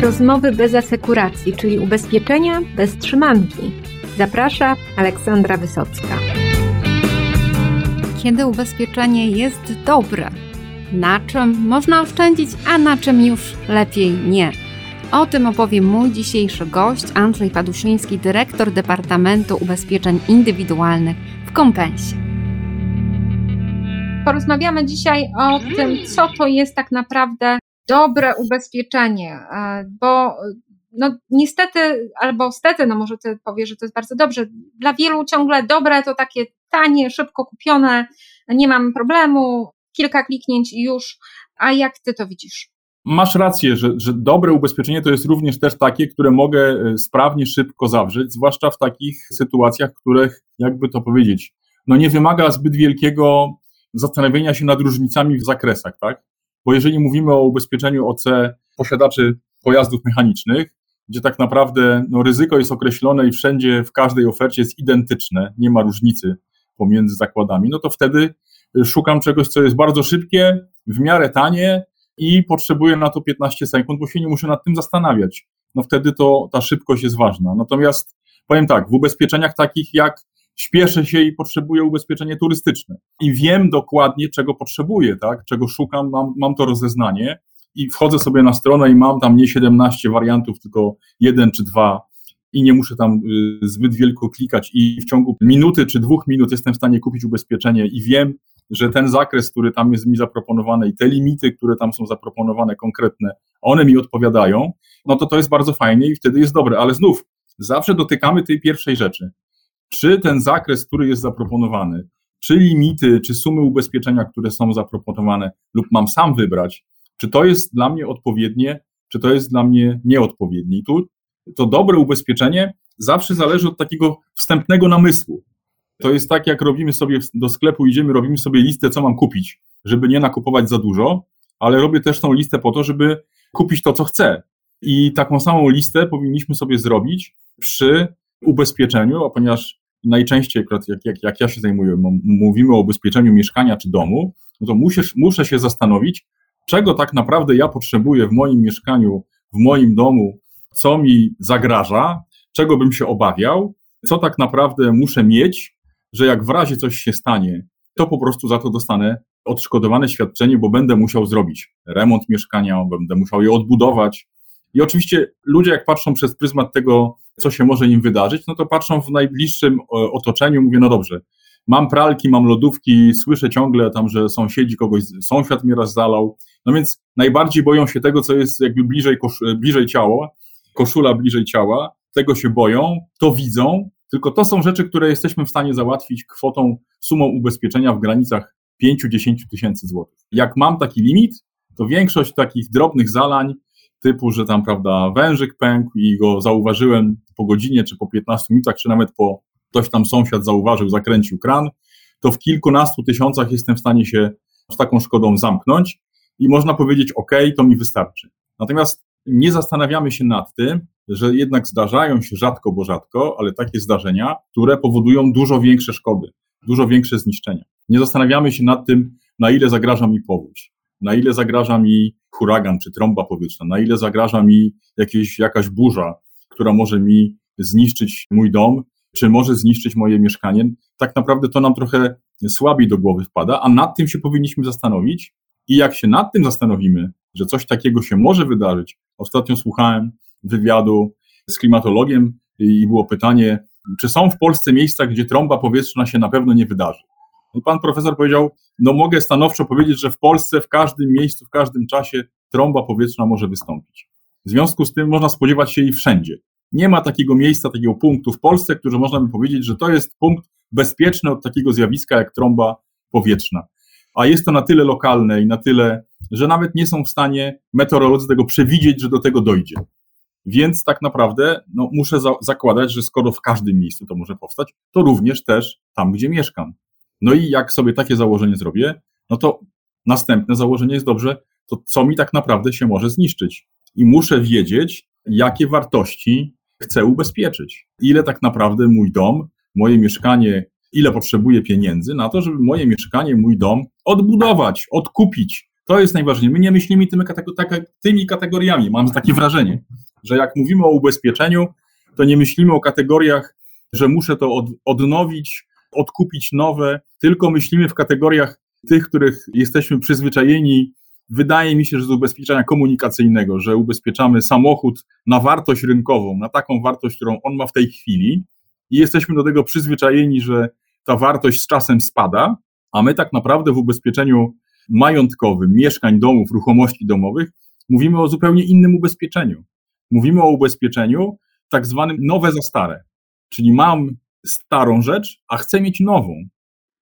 [0.00, 3.72] Rozmowy bez asekuracji, czyli ubezpieczenia bez trzymanki.
[4.18, 6.18] Zaprasza Aleksandra Wysocka.
[8.22, 10.30] Kiedy ubezpieczenie jest dobre?
[10.92, 14.52] Na czym można oszczędzić, a na czym już lepiej nie?
[15.12, 22.16] O tym opowie mój dzisiejszy gość, Andrzej Padusiński, dyrektor Departamentu Ubezpieczeń Indywidualnych w Kompensie.
[24.24, 27.58] Porozmawiamy dzisiaj o tym, co to jest tak naprawdę
[27.90, 30.36] dobre ubezpieczenie, e, bo
[30.92, 34.46] no niestety, albo stety, no może ty powiesz, że to jest bardzo dobrze.
[34.78, 38.06] Dla wielu ciągle dobre to takie tanie, szybko kupione,
[38.48, 41.18] nie mam problemu, kilka kliknięć i już.
[41.56, 42.70] A jak ty to widzisz?
[43.04, 47.46] Masz rację, że, że dobre ubezpieczenie to jest również też takie, które mogę e, sprawnie,
[47.46, 51.54] szybko zawrzeć, zwłaszcza w takich sytuacjach, których, jakby to powiedzieć,
[51.86, 53.48] no nie wymaga zbyt wielkiego
[53.94, 56.22] zastanowienia się nad różnicami w zakresach, tak?
[56.64, 58.24] Bo jeżeli mówimy o ubezpieczeniu OC
[58.76, 60.74] posiadaczy pojazdów mechanicznych,
[61.08, 65.70] gdzie tak naprawdę no, ryzyko jest określone i wszędzie w każdej ofercie jest identyczne, nie
[65.70, 66.36] ma różnicy
[66.76, 68.34] pomiędzy zakładami, no to wtedy
[68.78, 71.84] y, szukam czegoś, co jest bardzo szybkie, w miarę tanie
[72.16, 75.48] i potrzebuję na to 15 sekund, bo się nie muszę nad tym zastanawiać.
[75.74, 77.54] No wtedy to ta szybkość jest ważna.
[77.54, 80.20] Natomiast powiem tak, w ubezpieczeniach takich jak
[80.56, 82.96] śpieszę się i potrzebuję ubezpieczenie turystyczne.
[83.20, 87.38] I wiem dokładnie, czego potrzebuję, tak, czego szukam, mam, mam to rozeznanie
[87.74, 92.00] i wchodzę sobie na stronę i mam tam nie 17 wariantów, tylko jeden czy dwa
[92.52, 93.20] i nie muszę tam
[93.62, 97.24] y, zbyt wielko klikać i w ciągu minuty czy dwóch minut jestem w stanie kupić
[97.24, 98.34] ubezpieczenie i wiem,
[98.70, 102.76] że ten zakres, który tam jest mi zaproponowany i te limity, które tam są zaproponowane
[102.76, 103.30] konkretne,
[103.62, 104.72] one mi odpowiadają,
[105.06, 107.24] no to to jest bardzo fajnie i wtedy jest dobre, ale znów
[107.58, 109.30] zawsze dotykamy tej pierwszej rzeczy
[109.90, 112.08] czy ten zakres, który jest zaproponowany,
[112.40, 116.84] czy limity, czy sumy ubezpieczenia, które są zaproponowane, lub mam sam wybrać,
[117.16, 120.78] czy to jest dla mnie odpowiednie, czy to jest dla mnie nieodpowiednie.
[120.78, 121.08] I tu
[121.56, 125.44] to dobre ubezpieczenie zawsze zależy od takiego wstępnego namysłu.
[126.00, 129.62] To jest tak, jak robimy sobie do sklepu, idziemy, robimy sobie listę, co mam kupić,
[129.84, 131.24] żeby nie nakupować za dużo,
[131.58, 133.22] ale robię też tą listę po to, żeby
[133.52, 134.42] kupić to, co chcę.
[134.82, 141.40] I taką samą listę powinniśmy sobie zrobić przy ubezpieczeniu, a ponieważ najczęściej, jak, jak, jak
[141.40, 146.26] ja się zajmuję, mówimy o ubezpieczeniu mieszkania czy domu, no to musisz, muszę się zastanowić,
[146.68, 150.38] czego tak naprawdę ja potrzebuję w moim mieszkaniu, w moim domu,
[150.74, 152.22] co mi zagraża,
[152.52, 153.74] czego bym się obawiał,
[154.06, 155.76] co tak naprawdę muszę mieć,
[156.12, 160.58] że jak w razie coś się stanie, to po prostu za to dostanę odszkodowane świadczenie,
[160.58, 164.28] bo będę musiał zrobić remont mieszkania, będę musiał je odbudować.
[164.74, 168.66] I oczywiście ludzie, jak patrzą przez pryzmat tego, co się może im wydarzyć, no to
[168.66, 171.20] patrzą w najbliższym e, otoczeniu, mówię, no dobrze,
[171.66, 176.36] mam pralki, mam lodówki, słyszę ciągle tam, że sąsiedzi kogoś, sąsiad mnie raz zalał,
[176.66, 179.16] no więc najbardziej boją się tego, co jest jakby bliżej,
[179.56, 180.28] bliżej ciała,
[180.74, 185.50] koszula bliżej ciała, tego się boją, to widzą, tylko to są rzeczy, które jesteśmy w
[185.50, 190.18] stanie załatwić kwotą, sumą ubezpieczenia w granicach 5-10 tysięcy złotych.
[190.32, 191.44] Jak mam taki limit,
[191.76, 193.54] to większość takich drobnych zalań
[194.00, 198.76] typu, że tam, prawda, wężyk pękł i go zauważyłem po godzinie, czy po 15 minutach,
[198.76, 201.68] czy nawet po ktoś tam sąsiad zauważył, zakręcił kran,
[202.20, 204.30] to w kilkunastu tysiącach jestem w stanie się
[204.70, 206.00] z taką szkodą zamknąć
[206.38, 208.30] i można powiedzieć, OK, to mi wystarczy.
[208.58, 213.80] Natomiast nie zastanawiamy się nad tym, że jednak zdarzają się rzadko, bo rzadko, ale takie
[213.80, 216.30] zdarzenia, które powodują dużo większe szkody,
[216.66, 217.64] dużo większe zniszczenia.
[217.88, 222.78] Nie zastanawiamy się nad tym, na ile zagraża mi powódź, na ile zagraża mi huragan
[222.78, 226.14] czy trąba powietrzna, na ile zagraża mi jakieś, jakaś burza,
[226.48, 228.82] która może mi zniszczyć mój dom,
[229.16, 230.70] czy może zniszczyć moje mieszkanie.
[230.96, 232.14] Tak naprawdę to nam trochę
[232.48, 235.34] słabiej do głowy wpada, a nad tym się powinniśmy zastanowić.
[235.68, 240.12] I jak się nad tym zastanowimy, że coś takiego się może wydarzyć, ostatnio słuchałem
[240.42, 241.14] wywiadu
[241.50, 243.64] z klimatologiem i było pytanie,
[244.00, 247.00] czy są w Polsce miejsca, gdzie trąba powietrzna się na pewno nie wydarzy.
[247.54, 251.50] I pan profesor powiedział, no mogę stanowczo powiedzieć, że w Polsce w każdym miejscu, w
[251.50, 254.10] każdym czasie trąba powietrzna może wystąpić.
[254.46, 256.38] W związku z tym można spodziewać się jej wszędzie.
[256.72, 260.16] Nie ma takiego miejsca, takiego punktu w Polsce, który można by powiedzieć, że to jest
[260.18, 262.76] punkt bezpieczny od takiego zjawiska jak trąba
[263.10, 263.62] powietrzna.
[264.14, 267.58] A jest to na tyle lokalne i na tyle, że nawet nie są w stanie
[267.72, 269.76] meteorolodzy tego przewidzieć, że do tego dojdzie.
[270.46, 274.74] Więc tak naprawdę no, muszę za zakładać, że skoro w każdym miejscu to może powstać,
[274.90, 276.72] to również też tam, gdzie mieszkam.
[277.20, 279.00] No i jak sobie takie założenie zrobię,
[279.30, 279.60] no to
[280.06, 281.36] następne założenie jest dobrze,
[281.66, 283.68] to co mi tak naprawdę się może zniszczyć.
[283.96, 287.86] I muszę wiedzieć, jakie wartości chcę ubezpieczyć.
[288.02, 293.36] Ile tak naprawdę mój dom, moje mieszkanie, ile potrzebuję pieniędzy na to, żeby moje mieszkanie,
[293.36, 296.52] mój dom odbudować, odkupić, To jest najważniejsze.
[296.52, 297.24] My nie myślimy tymi,
[298.02, 298.90] tymi kategoriami.
[298.90, 299.82] Mam takie wrażenie,
[300.24, 301.66] że jak mówimy o ubezpieczeniu,
[302.16, 303.56] to nie myślimy o kategoriach,
[303.92, 310.92] że muszę to od, odnowić, odkupić nowe, tylko myślimy w kategoriach tych, których jesteśmy przyzwyczajeni.
[311.28, 316.82] Wydaje mi się, że z ubezpieczenia komunikacyjnego, że ubezpieczamy samochód na wartość rynkową, na taką
[316.82, 318.44] wartość, którą on ma w tej chwili,
[318.90, 320.68] i jesteśmy do tego przyzwyczajeni, że
[321.04, 322.56] ta wartość z czasem spada,
[322.92, 324.54] a my tak naprawdę w ubezpieczeniu
[324.88, 327.50] majątkowym, mieszkań, domów, ruchomości domowych,
[327.88, 329.64] mówimy o zupełnie innym ubezpieczeniu.
[330.10, 331.38] Mówimy o ubezpieczeniu
[331.68, 333.04] tak zwanym nowe za stare.
[333.48, 334.16] Czyli mam
[334.46, 336.34] starą rzecz, a chcę mieć nową.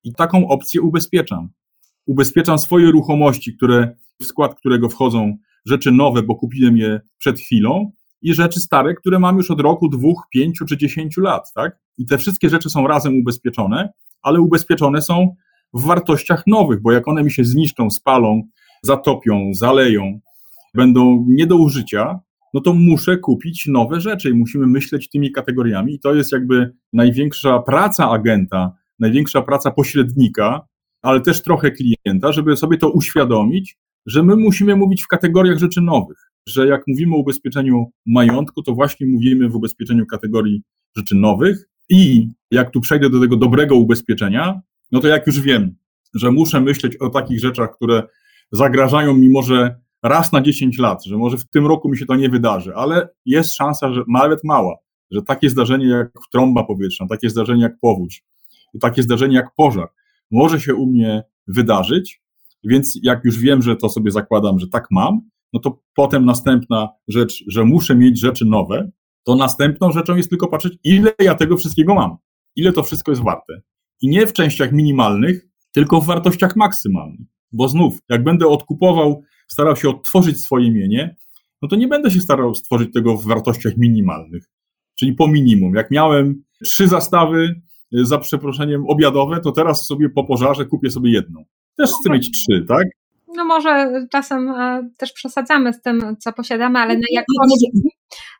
[0.04, 1.48] I taką opcję ubezpieczam.
[2.06, 5.36] Ubezpieczam swoje ruchomości, które, w skład którego wchodzą
[5.66, 7.92] rzeczy nowe, bo kupiłem je przed chwilą,
[8.22, 11.78] i rzeczy stare, które mam już od roku, dwóch, pięciu czy dziesięciu lat, tak?
[11.98, 13.92] I te wszystkie rzeczy są razem ubezpieczone,
[14.22, 15.34] ale ubezpieczone są
[15.74, 18.42] w wartościach nowych, bo jak one mi się zniszczą, spalą,
[18.82, 20.20] zatopią, zaleją,
[20.74, 22.20] będą nie do użycia,
[22.54, 25.94] no to muszę kupić nowe rzeczy i musimy myśleć tymi kategoriami.
[25.94, 30.60] I to jest jakby największa praca agenta, największa praca pośrednika,
[31.02, 35.80] ale też trochę klienta, żeby sobie to uświadomić, że my musimy mówić w kategoriach rzeczy
[35.80, 36.18] nowych.
[36.46, 40.62] Że jak mówimy o ubezpieczeniu majątku, to właśnie mówimy w ubezpieczeniu kategorii
[40.96, 41.68] rzeczy nowych.
[41.88, 44.60] I jak tu przejdę do tego dobrego ubezpieczenia,
[44.92, 45.74] no to jak już wiem,
[46.14, 48.02] że muszę myśleć o takich rzeczach, które
[48.52, 52.16] zagrażają mi może raz na 10 lat, że może w tym roku mi się to
[52.16, 54.76] nie wydarzy, ale jest szansa, że nawet mała,
[55.10, 58.24] że takie zdarzenie jak trąba powietrzna, takie zdarzenie jak powódź,
[58.80, 59.88] takie zdarzenie jak pożar
[60.30, 62.22] może się u mnie wydarzyć,
[62.64, 65.20] więc jak już wiem, że to sobie zakładam, że tak mam,
[65.52, 68.90] no to potem następna rzecz, że muszę mieć rzeczy nowe,
[69.24, 72.16] to następną rzeczą jest tylko patrzeć, ile ja tego wszystkiego mam,
[72.56, 73.60] ile to wszystko jest warte.
[74.00, 77.26] I nie w częściach minimalnych, tylko w wartościach maksymalnych.
[77.52, 81.16] Bo znów, jak będę odkupował starał się odtworzyć swoje mienie,
[81.62, 84.44] no to nie będę się starał stworzyć tego w wartościach minimalnych,
[84.94, 85.74] czyli po minimum.
[85.74, 87.60] Jak miałem trzy zastawy,
[87.94, 91.44] y, za przeproszeniem, obiadowe, to teraz sobie po pożarze kupię sobie jedną.
[91.76, 92.86] Też chcę mieć trzy, tak?
[93.34, 97.88] No może czasem e, też przesadzamy z tym, co posiadamy, ale na jak może,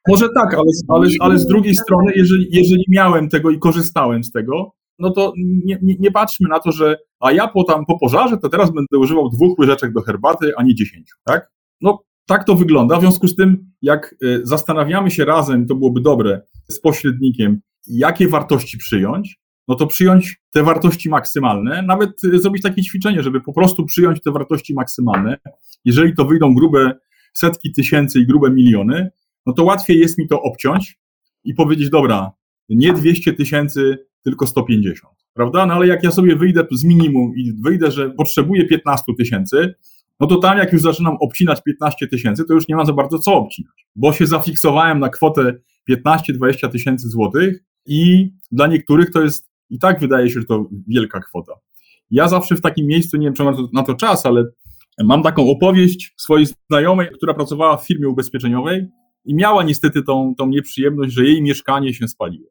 [0.08, 4.32] może tak, ale, ale, ale z drugiej strony, jeżeli, jeżeli miałem tego i korzystałem z
[4.32, 7.98] tego, no to nie, nie, nie, patrzmy na to, że a ja po tam po
[7.98, 11.50] pożarze to teraz będę używał dwóch łyżeczek do herbaty, a nie dziesięciu, tak?
[11.80, 16.00] No tak to wygląda, w związku z tym jak y, zastanawiamy się razem, to byłoby
[16.00, 22.62] dobre, z pośrednikiem, jakie wartości przyjąć, no to przyjąć te wartości maksymalne, nawet y, zrobić
[22.62, 25.38] takie ćwiczenie, żeby po prostu przyjąć te wartości maksymalne.
[25.84, 26.98] Jeżeli to wyjdą grube
[27.32, 29.10] setki tysięcy i grube miliony,
[29.46, 30.98] no to łatwiej jest mi to obciąć
[31.44, 32.32] i powiedzieć, dobra,
[32.68, 35.66] nie 200 tysięcy, tylko 150, prawda?
[35.66, 39.74] No ale jak ja sobie wyjdę z minimum i wyjdę, że potrzebuję 15 tysięcy,
[40.20, 43.18] no to tam jak już zaczynam obcinać 15 tysięcy, to już nie ma za bardzo
[43.18, 45.54] co obcinać, bo się zafiksowałem na kwotę
[45.90, 51.20] 15-20 tysięcy złotych i dla niektórych to jest, i tak wydaje się, że to wielka
[51.20, 51.52] kwota.
[52.10, 54.44] Ja zawsze w takim miejscu, nie wiem czy mam na to czas, ale
[55.04, 58.88] mam taką opowieść swojej znajomej, która pracowała w firmie ubezpieczeniowej
[59.24, 62.50] i miała niestety tą, tą nieprzyjemność, że jej mieszkanie się spaliło.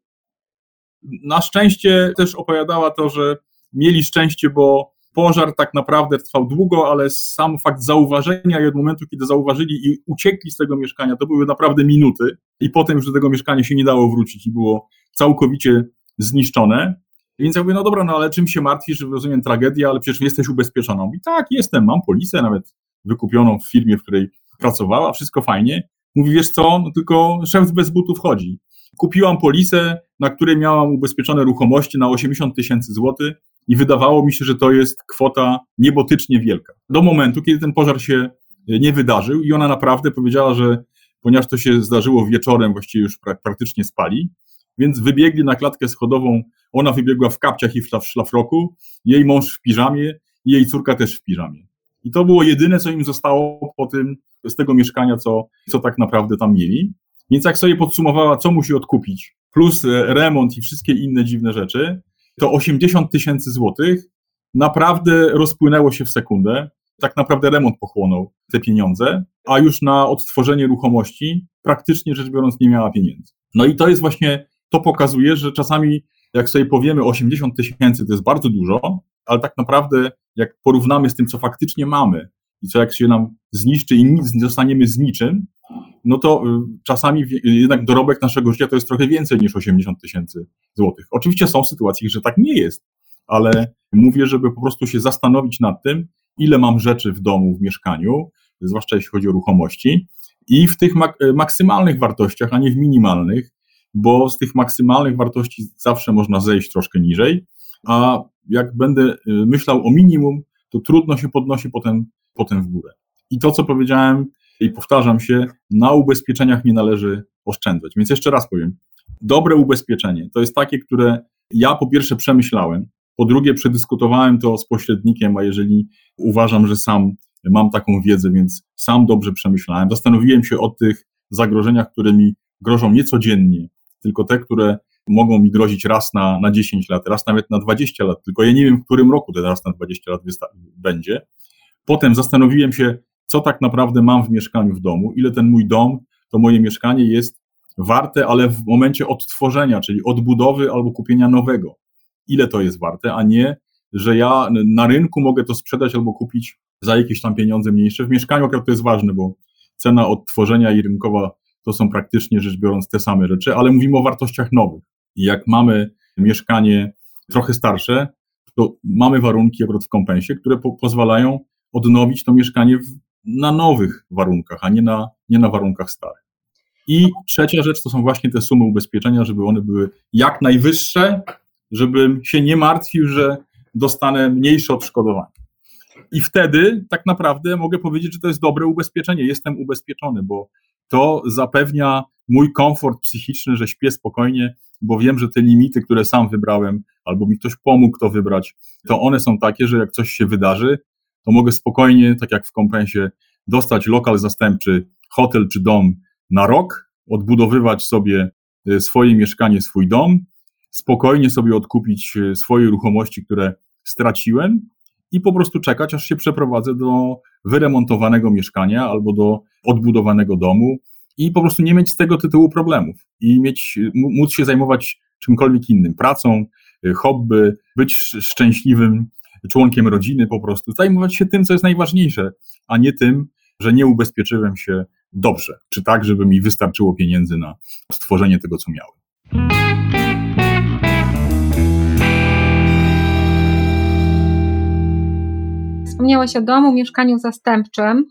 [1.24, 3.38] Na szczęście też opowiadała to, że
[3.74, 9.06] mieli szczęście, bo pożar tak naprawdę trwał długo, ale sam fakt zauważenia i od momentu,
[9.12, 13.14] kiedy zauważyli i uciekli z tego mieszkania, to były naprawdę minuty i potem już do
[13.14, 15.84] tego mieszkania się nie dało wrócić i było całkowicie
[16.18, 17.02] zniszczone.
[17.40, 20.50] Więc ja mówię, no dobra, no ale czym się martwisz, rozumiem tragedię, ale przecież jesteś
[20.50, 21.12] ubezpieczoną.
[21.16, 24.30] I tak, jestem, mam polisę, nawet wykupioną w firmie, w której
[24.60, 25.90] pracowała, wszystko fajnie.
[26.16, 28.60] Mówi, wiesz co, no tylko szef bez butów chodzi.
[28.98, 33.34] Kupiłam polisę, na której miałam ubezpieczone ruchomości na 80 tysięcy złotych
[33.68, 36.74] i wydawało mi się, że to jest kwota niebotycznie wielka.
[36.90, 38.30] Do momentu, kiedy ten pożar się
[38.68, 40.84] nie wydarzył i ona naprawdę powiedziała, że
[41.22, 44.30] ponieważ to się zdarzyło wieczorem, właściwie już praktycznie spali,
[44.78, 48.76] więc wybiegli na klatkę schodową, ona wybiegła w kapciach i w szlafroku,
[49.06, 50.14] jej mąż w piżamie
[50.46, 51.68] i jej córka też w piżamie.
[52.04, 54.16] I to było jedyne, co im zostało po tym,
[54.46, 56.94] z tego mieszkania, co, co tak naprawdę tam mieli.
[57.32, 62.02] Więc jak sobie podsumowała, co musi odkupić, plus e, remont i wszystkie inne dziwne rzeczy,
[62.40, 64.06] to 80 tysięcy złotych
[64.54, 66.70] naprawdę rozpłynęło się w sekundę.
[67.02, 72.70] Tak naprawdę remont pochłonął te pieniądze, a już na odtworzenie ruchomości praktycznie rzecz biorąc nie
[72.70, 73.34] miała pieniędzy.
[73.56, 76.04] No i to jest właśnie, to pokazuje, że czasami
[76.34, 81.16] jak sobie powiemy 80 tysięcy to jest bardzo dużo, ale tak naprawdę jak porównamy z
[81.16, 82.30] tym, co faktycznie mamy
[82.62, 85.46] i co jak się nam zniszczy i nic nie zostaniemy z niczym,
[86.06, 90.48] no to y, czasami jednak dorobek naszego życia to jest trochę więcej niż 80 tysięcy
[90.74, 91.06] złotych.
[91.12, 92.84] Oczywiście są sytuacje, że tak nie jest,
[93.28, 97.62] ale mówię, żeby po prostu się zastanowić nad tym, ile mam rzeczy w domu, w
[97.62, 100.08] mieszkaniu, zwłaszcza jeśli chodzi o ruchomości,
[100.48, 103.52] i w tych mak maksymalnych wartościach, a nie w minimalnych,
[103.94, 107.46] bo z tych maksymalnych wartości zawsze można zejść troszkę niżej,
[107.88, 112.06] a jak będę y, myślał o minimum, to trudno się podnosi potem,
[112.38, 112.94] potem w górę.
[113.30, 114.26] I to, co powiedziałem
[114.60, 117.94] i powtarzam się, na ubezpieczeniach nie należy oszczędzać.
[117.96, 118.78] Więc jeszcze raz powiem,
[119.22, 121.20] dobre ubezpieczenie to jest takie, które
[121.52, 127.12] ja po pierwsze przemyślałem, po drugie przedyskutowałem to z pośrednikiem, a jeżeli uważam, że sam
[127.44, 132.92] mam taką wiedzę, więc sam dobrze przemyślałem, zastanowiłem się o tych zagrożeniach, które mi grożą
[132.92, 133.68] nie codziennie,
[134.02, 134.78] tylko te, które
[135.08, 138.52] mogą mi grozić raz na, na 10 lat, raz nawet na 20 lat, tylko ja
[138.52, 140.22] nie wiem, w którym roku ten raz na 20 lat
[140.78, 141.22] będzie.
[141.88, 146.00] Potem zastanowiłem się, co tak naprawdę mam w mieszkaniu w domu, ile ten mój dom,
[146.32, 147.42] to moje mieszkanie jest
[147.78, 151.76] warte, ale w momencie odtworzenia, czyli odbudowy albo kupienia nowego.
[152.28, 153.58] Ile to jest warte, a nie,
[153.94, 158.06] że ja na rynku mogę to sprzedać albo kupić za jakieś tam pieniądze mniejsze.
[158.06, 159.34] W mieszkaniu akurat to jest ważne, bo
[159.76, 161.32] cena odtworzenia i rynkowa
[161.66, 164.84] to są praktycznie rzecz biorąc te same rzeczy, ale mówimy o wartościach nowych.
[165.16, 166.94] Jak mamy mieszkanie
[167.32, 168.08] trochę starsze,
[168.56, 171.40] to mamy warunki akurat w kompensie, które po pozwalają
[171.74, 172.86] odnowić to mieszkanie w,
[173.26, 176.28] na nowych warunkach, a nie na, nie na warunkach starych.
[176.88, 181.22] I trzecia rzecz to są właśnie te sumy ubezpieczenia, żeby one były jak najwyższe,
[181.72, 183.38] żebym się nie martwił, że
[183.76, 185.38] dostanę mniejsze odszkodowanie.
[186.12, 189.24] I wtedy tak naprawdę mogę powiedzieć, że to jest dobre ubezpieczenie.
[189.24, 190.50] Jestem ubezpieczony, bo
[190.88, 196.30] to zapewnia mój komfort psychiczny, że śpię spokojnie, bo wiem, że te limity, które sam
[196.30, 198.56] wybrałem, albo mi ktoś pomógł to wybrać,
[198.88, 200.80] to one są takie, że jak coś się wydarzy,
[201.28, 203.10] to mogę spokojnie, tak jak w kompensie,
[203.48, 205.96] dostać lokal zastępczy, hotel czy dom
[206.30, 208.32] na rok, odbudowywać sobie
[208.68, 210.20] e, swoje mieszkanie, swój dom,
[210.72, 213.54] spokojnie sobie odkupić e, swoje ruchomości, które
[213.84, 214.62] straciłem
[215.12, 217.16] i po prostu czekać, aż się przeprowadzę do
[217.46, 220.78] wyremontowanego mieszkania albo do odbudowanego domu
[221.18, 225.70] i po prostu nie mieć z tego tytułu problemów i mieć, móc się zajmować czymkolwiek
[225.70, 226.46] innym, pracą,
[226.96, 229.08] hobby, być szczęśliwym
[229.52, 232.32] członkiem rodziny po prostu, zajmować się tym, co jest najważniejsze,
[232.68, 233.28] a nie tym,
[233.62, 237.56] że nie ubezpieczyłem się dobrze, czy tak, żeby mi wystarczyło pieniędzy na
[237.92, 238.98] stworzenie tego, co miałem.
[245.86, 248.06] Wspomniałeś o domu, mieszkaniu zastępczym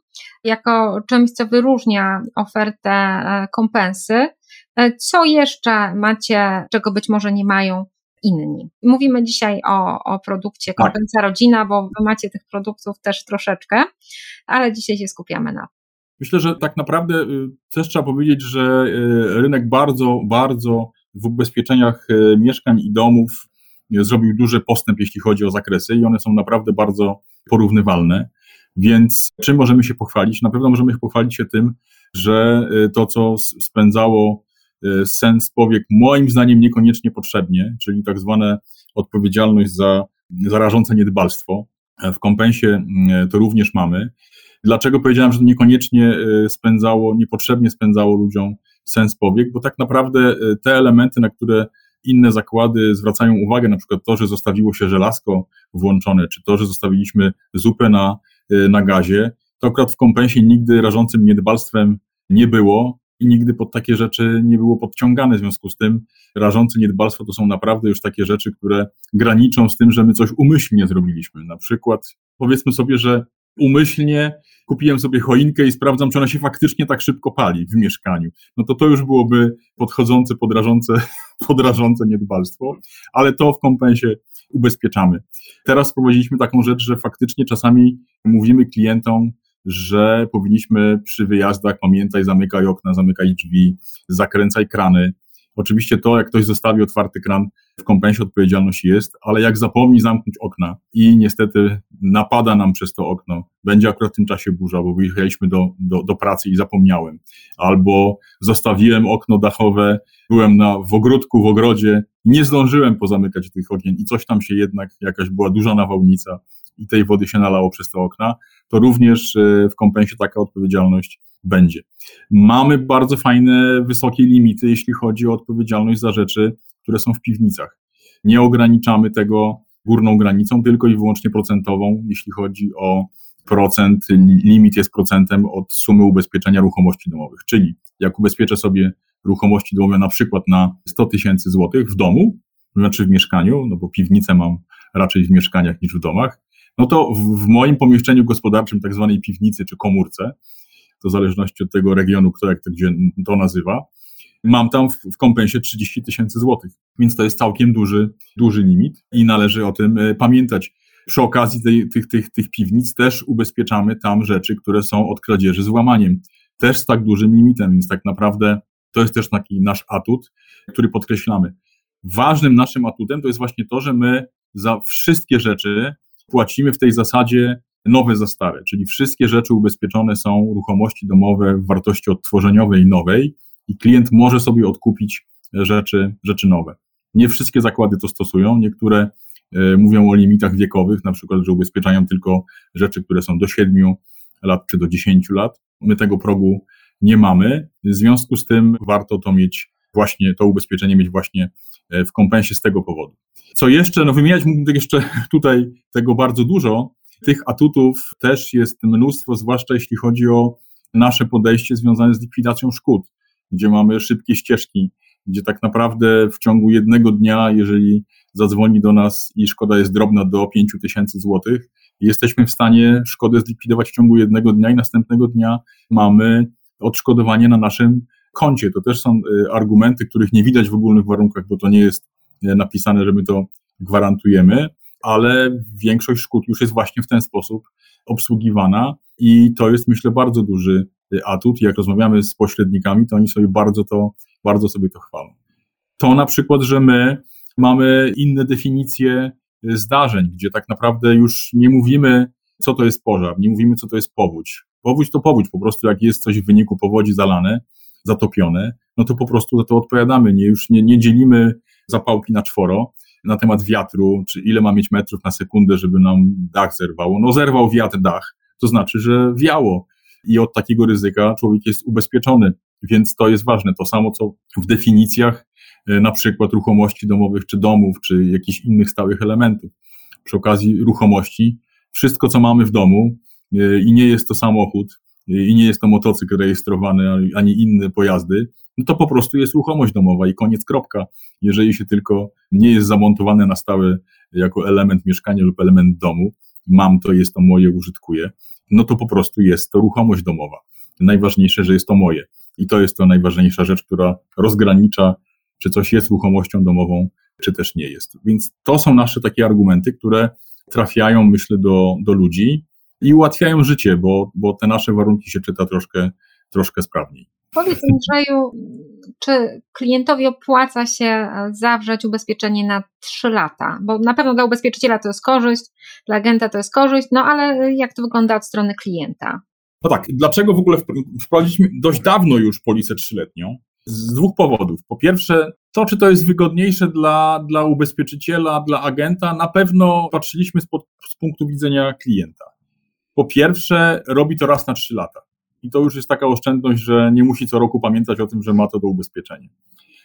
[0.44, 4.28] jako czymś, co wyróżnia ofertę e, kompensy.
[4.76, 7.84] E, co jeszcze macie, czego być może nie mają
[8.22, 8.70] inni?
[8.82, 10.86] Mówimy dzisiaj o, o produkcie tak.
[10.86, 13.84] Kompensa Rodzina, bo wy macie tych produktów też troszeczkę,
[14.46, 15.68] ale dzisiaj się skupiamy na
[16.20, 22.06] Myślę, że tak naprawdę y, też trzeba powiedzieć, że y, rynek bardzo, bardzo w ubezpieczeniach
[22.10, 23.48] y, mieszkań i domów
[23.90, 27.20] zrobił duży postęp, jeśli chodzi o zakresy, i one są naprawdę bardzo
[27.50, 28.28] porównywalne.
[28.76, 30.42] Więc czym możemy się pochwalić?
[30.42, 31.74] Na pewno możemy się pochwalić się tym,
[32.14, 34.45] że to, co spędzało
[35.06, 38.58] sens powiek, moim zdaniem niekoniecznie potrzebnie, czyli tak zwane
[38.94, 40.04] odpowiedzialność za,
[40.46, 41.66] za rażące niedbalstwo.
[42.14, 42.84] W kompensie
[43.24, 44.10] y, to również mamy.
[44.64, 46.16] Dlaczego powiedziałem, że to niekoniecznie
[46.48, 48.54] spędzało, niepotrzebnie spędzało ludziom
[48.84, 49.52] sens powiek?
[49.52, 51.66] Bo tak naprawdę te elementy, na które
[52.06, 56.66] inne zakłady zwracają uwagę, na przykład to, że zostawiło się żelazko włączone, czy to, że
[56.66, 58.16] zostawiliśmy zupę na,
[58.52, 61.98] y, na gazie, to akurat w kompensie nigdy rażącym niedbalstwem
[62.30, 65.36] nie było i nigdy pod takie rzeczy nie było podciągane.
[65.36, 66.00] W związku z tym
[66.34, 70.30] rażące niedbalstwo to są naprawdę już takie rzeczy, które graniczą z tym, że my coś
[70.36, 71.44] umyślnie zrobiliśmy.
[71.44, 73.24] Na przykład powiedzmy sobie, że
[73.58, 74.32] umyślnie
[74.66, 78.30] kupiłem sobie choinkę i sprawdzam, czy ona się faktycznie tak szybko pali w mieszkaniu.
[78.56, 80.94] No to to już byłoby podchodzące, podrażące,
[81.48, 82.76] podrażące niedbalstwo,
[83.12, 84.14] ale to w kompensie
[84.50, 85.18] ubezpieczamy.
[85.64, 89.30] Teraz wprowadziliśmy taką rzecz, że faktycznie czasami mówimy klientom,
[89.66, 93.76] że powinniśmy przy wyjazdach pamiętaj, zamykaj okna, zamykaj drzwi,
[94.08, 95.12] zakręcaj krany,
[95.56, 97.48] Oczywiście to, jak ktoś zostawi otwarty kran,
[97.80, 103.08] w kompensie odpowiedzialność jest, ale jak zapomni zamknąć okna i niestety napada nam przez to
[103.08, 107.18] okno, będzie akurat w tym czasie burza, bo wyjechaliśmy do, do, do pracy i zapomniałem,
[107.56, 109.98] albo zostawiłem okno dachowe,
[110.30, 114.54] byłem na, w ogródku, w ogrodzie, nie zdążyłem pozamykać tych okien i coś tam się
[114.54, 116.40] jednak, jakaś była duża nawałnica
[116.78, 118.34] i tej wody się nalało przez te okna,
[118.68, 121.80] to również e, w kompensie taka odpowiedzialność będzie.
[122.30, 127.78] Mamy bardzo fajne, wysokie limity, jeśli chodzi o odpowiedzialność za rzeczy, które są w piwnicach.
[128.24, 133.04] Nie ograniczamy tego górną granicą, tylko i wyłącznie procentową, jeśli chodzi o
[133.46, 134.06] procent,
[134.44, 137.40] limit jest procentem od sumy ubezpieczenia ruchomości domowych.
[137.46, 138.92] Czyli jak ubezpieczę sobie
[139.24, 142.38] ruchomości domowe na przykład na 100 tysięcy złotych w domu,
[142.76, 144.58] znaczy w mieszkaniu, no bo piwnicę mam
[144.94, 146.40] raczej w mieszkaniach niż w domach,
[146.78, 150.32] no to w, moim pomieszczeniu gospodarczym, tak zwanej piwnicy czy komórce,
[151.02, 152.92] to w zależności od tego regionu, kto jak to gdzie
[153.26, 153.84] to nazywa,
[154.44, 159.04] mam tam w, w kompensie 30 tysięcy złotych, więc to jest całkiem duży, duży limit
[159.12, 160.74] i należy o tym e, pamiętać.
[161.06, 165.62] Przy okazji tej, tych, tych, tych piwnic też ubezpieczamy tam rzeczy, które są od kradzieży
[165.62, 166.20] z łamaniem.
[166.56, 168.60] Też z tak dużym limitem, więc tak naprawdę
[168.92, 170.32] to jest też taki nasz atut,
[170.68, 171.54] który podkreślamy.
[172.04, 175.94] Ważnym naszym atutem to jest właśnie to, że my za wszystkie rzeczy
[176.26, 181.66] płacimy w tej zasadzie nowe za stare, czyli wszystkie rzeczy ubezpieczone są ruchomości domowe w
[181.66, 183.34] wartości odtworzeniowej nowej
[183.68, 186.74] i klient może sobie odkupić rzeczy, rzeczy nowe.
[187.14, 189.10] Nie wszystkie zakłady to stosują, niektóre
[189.52, 193.94] e, mówią o limitach wiekowych, na przykład, że ubezpieczają tylko rzeczy, które są do 7
[194.42, 195.60] lat czy do 10 lat.
[195.80, 196.66] My tego progu
[197.00, 201.50] nie mamy, w związku z tym warto to mieć właśnie, to ubezpieczenie mieć właśnie
[201.90, 203.16] w kompensie z tego powodu.
[203.54, 206.90] Co jeszcze, no wymieniać mógłbym jeszcze tutaj tego bardzo dużo,
[207.24, 210.58] tych atutów też jest mnóstwo, zwłaszcza jeśli chodzi o
[210.94, 213.02] nasze podejście związane z likwidacją szkód,
[213.52, 214.90] gdzie mamy szybkie ścieżki,
[215.26, 220.24] gdzie tak naprawdę w ciągu jednego dnia, jeżeli zadzwoni do nas i szkoda jest drobna
[220.24, 221.68] do 5 tysięcy złotych,
[222.00, 225.58] jesteśmy w stanie szkodę zlikwidować w ciągu jednego dnia i następnego dnia
[225.90, 226.46] mamy
[226.78, 228.70] odszkodowanie na naszym koncie.
[228.70, 232.08] To też są y, argumenty, których nie widać w ogólnych warunkach, bo to nie jest
[232.44, 233.44] y, napisane, że my to
[233.80, 234.68] gwarantujemy,
[235.02, 237.68] ale większość szkód już jest właśnie w ten sposób
[238.06, 241.60] obsługiwana i to jest myślę bardzo duży y, atut.
[241.60, 244.10] Jak rozmawiamy z pośrednikami, to oni sobie bardzo to,
[244.44, 245.28] bardzo sobie to chwalą.
[245.96, 247.22] To na przykład, że my
[247.58, 253.48] mamy inne definicje zdarzeń, gdzie tak naprawdę już nie mówimy, co to jest pożar, nie
[253.48, 254.64] mówimy, co to jest powódź.
[254.82, 257.60] Powódź to powódź, po prostu jak jest coś w wyniku powodzi zalane,
[258.06, 261.54] zatopione, no to po prostu za to odpowiadamy, nie, już nie, nie dzielimy
[261.88, 262.92] zapałki na czworo
[263.26, 267.18] na temat wiatru, czy ile ma mieć metrów na sekundę, żeby nam dach zerwało.
[267.20, 269.86] No zerwał wiatr dach, to znaczy, że wiało
[270.24, 273.72] i od takiego ryzyka człowiek jest ubezpieczony, więc to jest ważne.
[273.78, 275.46] To samo, co w definicjach
[275.88, 279.70] e, na przykład ruchomości domowych, czy domów, czy jakichś innych stałych elementów.
[280.24, 281.58] Przy okazji ruchomości,
[281.92, 283.16] wszystko, co mamy w domu
[283.54, 288.48] e, i nie jest to samochód, i nie jest to motocykl rejestrowany, ani inne pojazdy,
[288.78, 291.06] no to po prostu jest ruchomość domowa i koniec, kropka.
[291.42, 293.98] Jeżeli się tylko nie jest zamontowane na stałe
[294.32, 296.32] jako element mieszkania lub element domu,
[296.66, 298.30] mam to, jest to moje, użytkuję,
[298.70, 300.56] no to po prostu jest to ruchomość domowa.
[301.00, 302.24] Najważniejsze, że jest to moje.
[302.58, 305.14] I to jest to najważniejsza rzecz, która rozgranicza,
[305.58, 307.08] czy coś jest ruchomością domową,
[307.42, 308.18] czy też nie jest.
[308.24, 310.28] Więc to są nasze takie argumenty, które
[310.70, 312.64] trafiają, myślę, do, do ludzi
[313.00, 316.10] i ułatwiają życie, bo, bo te nasze warunki się czyta troszkę,
[316.50, 317.28] troszkę sprawniej.
[317.54, 318.50] Powiedz Andrzeju,
[319.18, 323.78] czy klientowi opłaca się zawrzeć ubezpieczenie na 3 lata?
[323.82, 325.62] Bo na pewno dla ubezpieczyciela to jest korzyść,
[326.06, 329.40] dla agenta to jest korzyść, no ale jak to wygląda od strony klienta?
[329.82, 330.78] No tak, dlaczego w ogóle
[331.22, 333.56] wprowadziliśmy dość dawno już polisę trzyletnią?
[333.84, 334.80] Z dwóch powodów.
[334.88, 340.60] Po pierwsze, to, czy to jest wygodniejsze dla, dla ubezpieczyciela, dla agenta, na pewno patrzyliśmy
[340.60, 342.44] z, pod, z punktu widzenia klienta.
[343.16, 345.20] Po pierwsze, robi to raz na trzy lata.
[345.62, 348.52] I to już jest taka oszczędność, że nie musi co roku pamiętać o tym, że
[348.52, 349.48] ma to do ubezpieczenia.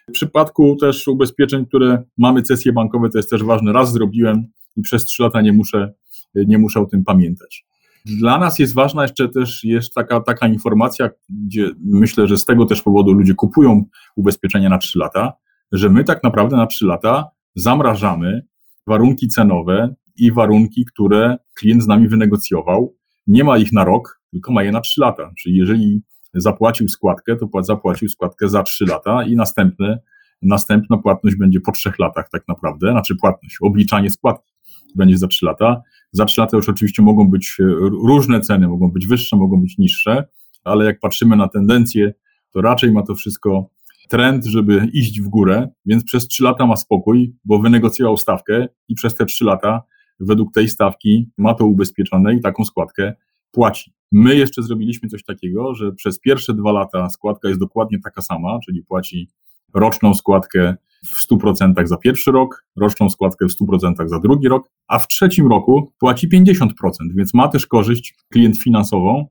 [0.09, 3.73] W przypadku też ubezpieczeń, które mamy cesje bankowe, to jest też ważne.
[3.73, 4.45] Raz zrobiłem
[4.77, 5.93] i przez trzy lata nie muszę,
[6.35, 7.65] nie muszę o tym pamiętać.
[8.05, 12.65] Dla nas jest ważna jeszcze też jest taka, taka informacja, gdzie myślę, że z tego
[12.65, 13.83] też powodu ludzie kupują
[14.15, 15.33] ubezpieczenia na trzy lata,
[15.71, 18.45] że my tak naprawdę na trzy lata zamrażamy
[18.87, 22.95] warunki cenowe i warunki, które klient z nami wynegocjował
[23.27, 25.31] nie ma ich na rok, tylko ma je na 3 lata.
[25.39, 26.01] Czyli jeżeli
[26.33, 29.99] zapłacił składkę, to zapłacił składkę za 3 lata i następne,
[30.41, 34.51] następna płatność będzie po 3 latach tak naprawdę, znaczy płatność, obliczanie składki
[34.95, 35.81] będzie za 3 lata.
[36.11, 37.63] Za 3 lata już oczywiście mogą być e,
[38.07, 40.25] różne ceny, mogą być wyższe, mogą być niższe,
[40.63, 42.13] ale jak patrzymy na tendencje,
[42.53, 43.69] to raczej ma to wszystko
[44.09, 48.95] trend, żeby iść w górę, więc przez 3 lata ma spokój, bo wynegocjował stawkę i
[48.95, 49.83] przez te 3 lata
[50.21, 53.13] według tej stawki ma to ubezpieczone i taką składkę
[53.51, 53.93] płaci.
[54.11, 58.59] My jeszcze zrobiliśmy coś takiego, że przez pierwsze dwa lata składka jest dokładnie taka sama,
[58.65, 59.29] czyli płaci
[59.73, 64.99] roczną składkę w 100% za pierwszy rok, roczną składkę w 100% za drugi rok, a
[64.99, 66.67] w trzecim roku płaci 50%,
[67.15, 69.27] więc ma też korzyść klient finansową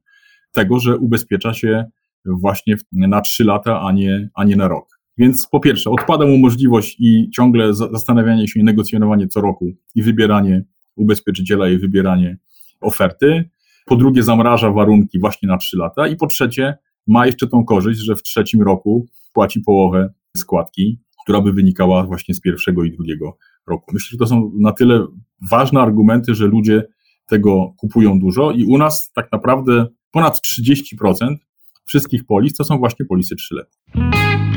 [0.52, 1.84] tego, że ubezpiecza się
[2.24, 5.00] właśnie na 3 lata, a nie, a nie na rok.
[5.18, 10.02] Więc po pierwsze, odpada mu możliwość i ciągle zastanawianie się i negocjowanie co roku i
[10.02, 10.64] wybieranie
[11.00, 12.38] ubezpieczyciela i wybieranie
[12.80, 13.50] oferty.
[13.86, 16.08] Po drugie, zamraża warunki właśnie na 3 lata.
[16.08, 16.74] I po trzecie,
[17.06, 22.34] ma jeszcze tą korzyść, że w trzecim roku płaci połowę składki, która by wynikała właśnie
[22.34, 23.36] z pierwszego i drugiego
[23.66, 23.90] roku.
[23.92, 25.06] Myślę, że to są na tyle
[25.50, 26.84] ważne argumenty, że ludzie
[27.28, 31.36] tego kupują dużo i u nas tak naprawdę ponad 30%
[31.84, 34.49] wszystkich polis to są właśnie polisy 3-letnie.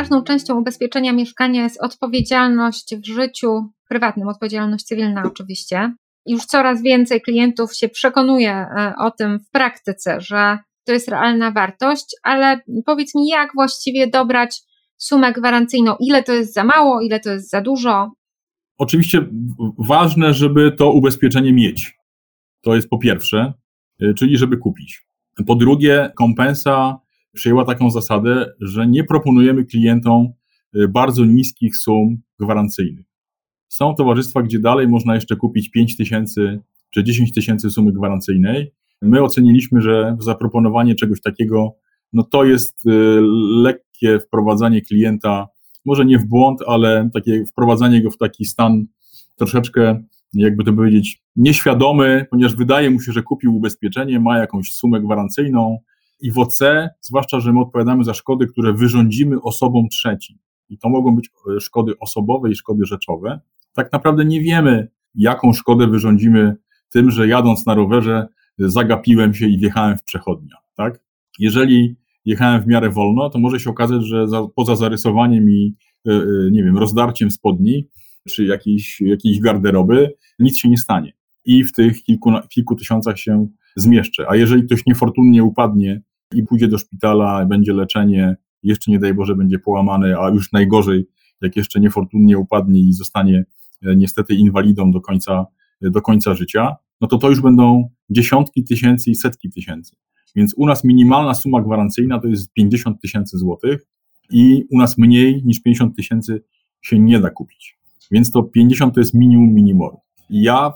[0.00, 5.94] Ważną częścią ubezpieczenia mieszkania jest odpowiedzialność w życiu prywatnym, odpowiedzialność cywilna oczywiście.
[6.26, 11.50] Już coraz więcej klientów się przekonuje e, o tym w praktyce, że to jest realna
[11.50, 14.60] wartość, ale powiedz mi, jak właściwie dobrać
[14.96, 15.96] sumę gwarancyjną?
[16.00, 18.10] Ile to jest za mało, ile to jest za dużo?
[18.78, 19.26] Oczywiście
[19.78, 21.94] ważne, żeby to ubezpieczenie mieć.
[22.62, 23.52] To jest po pierwsze,
[24.02, 25.06] y, czyli żeby kupić.
[25.46, 27.00] Po drugie, kompensa
[27.32, 30.28] przyjęła taką zasadę, że nie proponujemy klientom
[30.76, 33.06] y, bardzo niskich sum gwarancyjnych.
[33.68, 38.72] Są towarzystwa, gdzie dalej można jeszcze kupić 5 tysięcy czy 10 tysięcy sumy gwarancyjnej.
[39.02, 41.74] My oceniliśmy, że zaproponowanie czegoś takiego,
[42.12, 42.90] no to jest y,
[43.62, 45.48] lekkie wprowadzanie klienta,
[45.84, 48.86] może nie w błąd, ale takie wprowadzanie go w taki stan
[49.36, 50.02] troszeczkę,
[50.34, 55.78] jakby to powiedzieć, nieświadomy, ponieważ wydaje mu się, że kupił ubezpieczenie, ma jakąś sumę gwarancyjną,
[56.20, 56.58] i w OC,
[57.00, 60.38] zwłaszcza, że my odpowiadamy za szkody, które wyrządzimy osobom trzecim.
[60.68, 63.40] I to mogą być e, szkody osobowe i szkody rzeczowe.
[63.72, 66.56] Tak naprawdę nie wiemy, jaką szkodę wyrządzimy
[66.90, 68.26] tym, że jadąc na rowerze
[68.58, 71.00] zagapiłem się i wjechałem w przechodnia, tak?
[71.38, 75.74] Jeżeli jechałem w miarę wolno, to może się okazać, że za, poza zarysowaniem i,
[76.08, 77.88] e, e, nie wiem, rozdarciem spodni,
[78.28, 81.12] czy jakiejś, jakiejś garderoby, nic się nie stanie.
[81.44, 84.26] I w tych kilku, kilku tysiącach się zmieszczę.
[84.28, 86.02] A jeżeli ktoś niefortunnie upadnie
[86.34, 91.06] i pójdzie do szpitala, będzie leczenie, jeszcze nie daj Boże będzie połamany, a już najgorzej,
[91.40, 93.44] jak jeszcze niefortunnie upadnie i zostanie
[93.82, 95.46] e, niestety inwalidą do końca,
[95.82, 99.96] e, do końca życia, no to to już będą dziesiątki tysięcy i setki tysięcy.
[100.36, 103.86] Więc u nas minimalna suma gwarancyjna to jest 50 tysięcy złotych
[104.30, 106.42] i u nas mniej niż 50 tysięcy
[106.82, 107.78] się nie da kupić.
[108.10, 109.96] Więc to 50 to jest minimum minimum.
[110.30, 110.72] Ja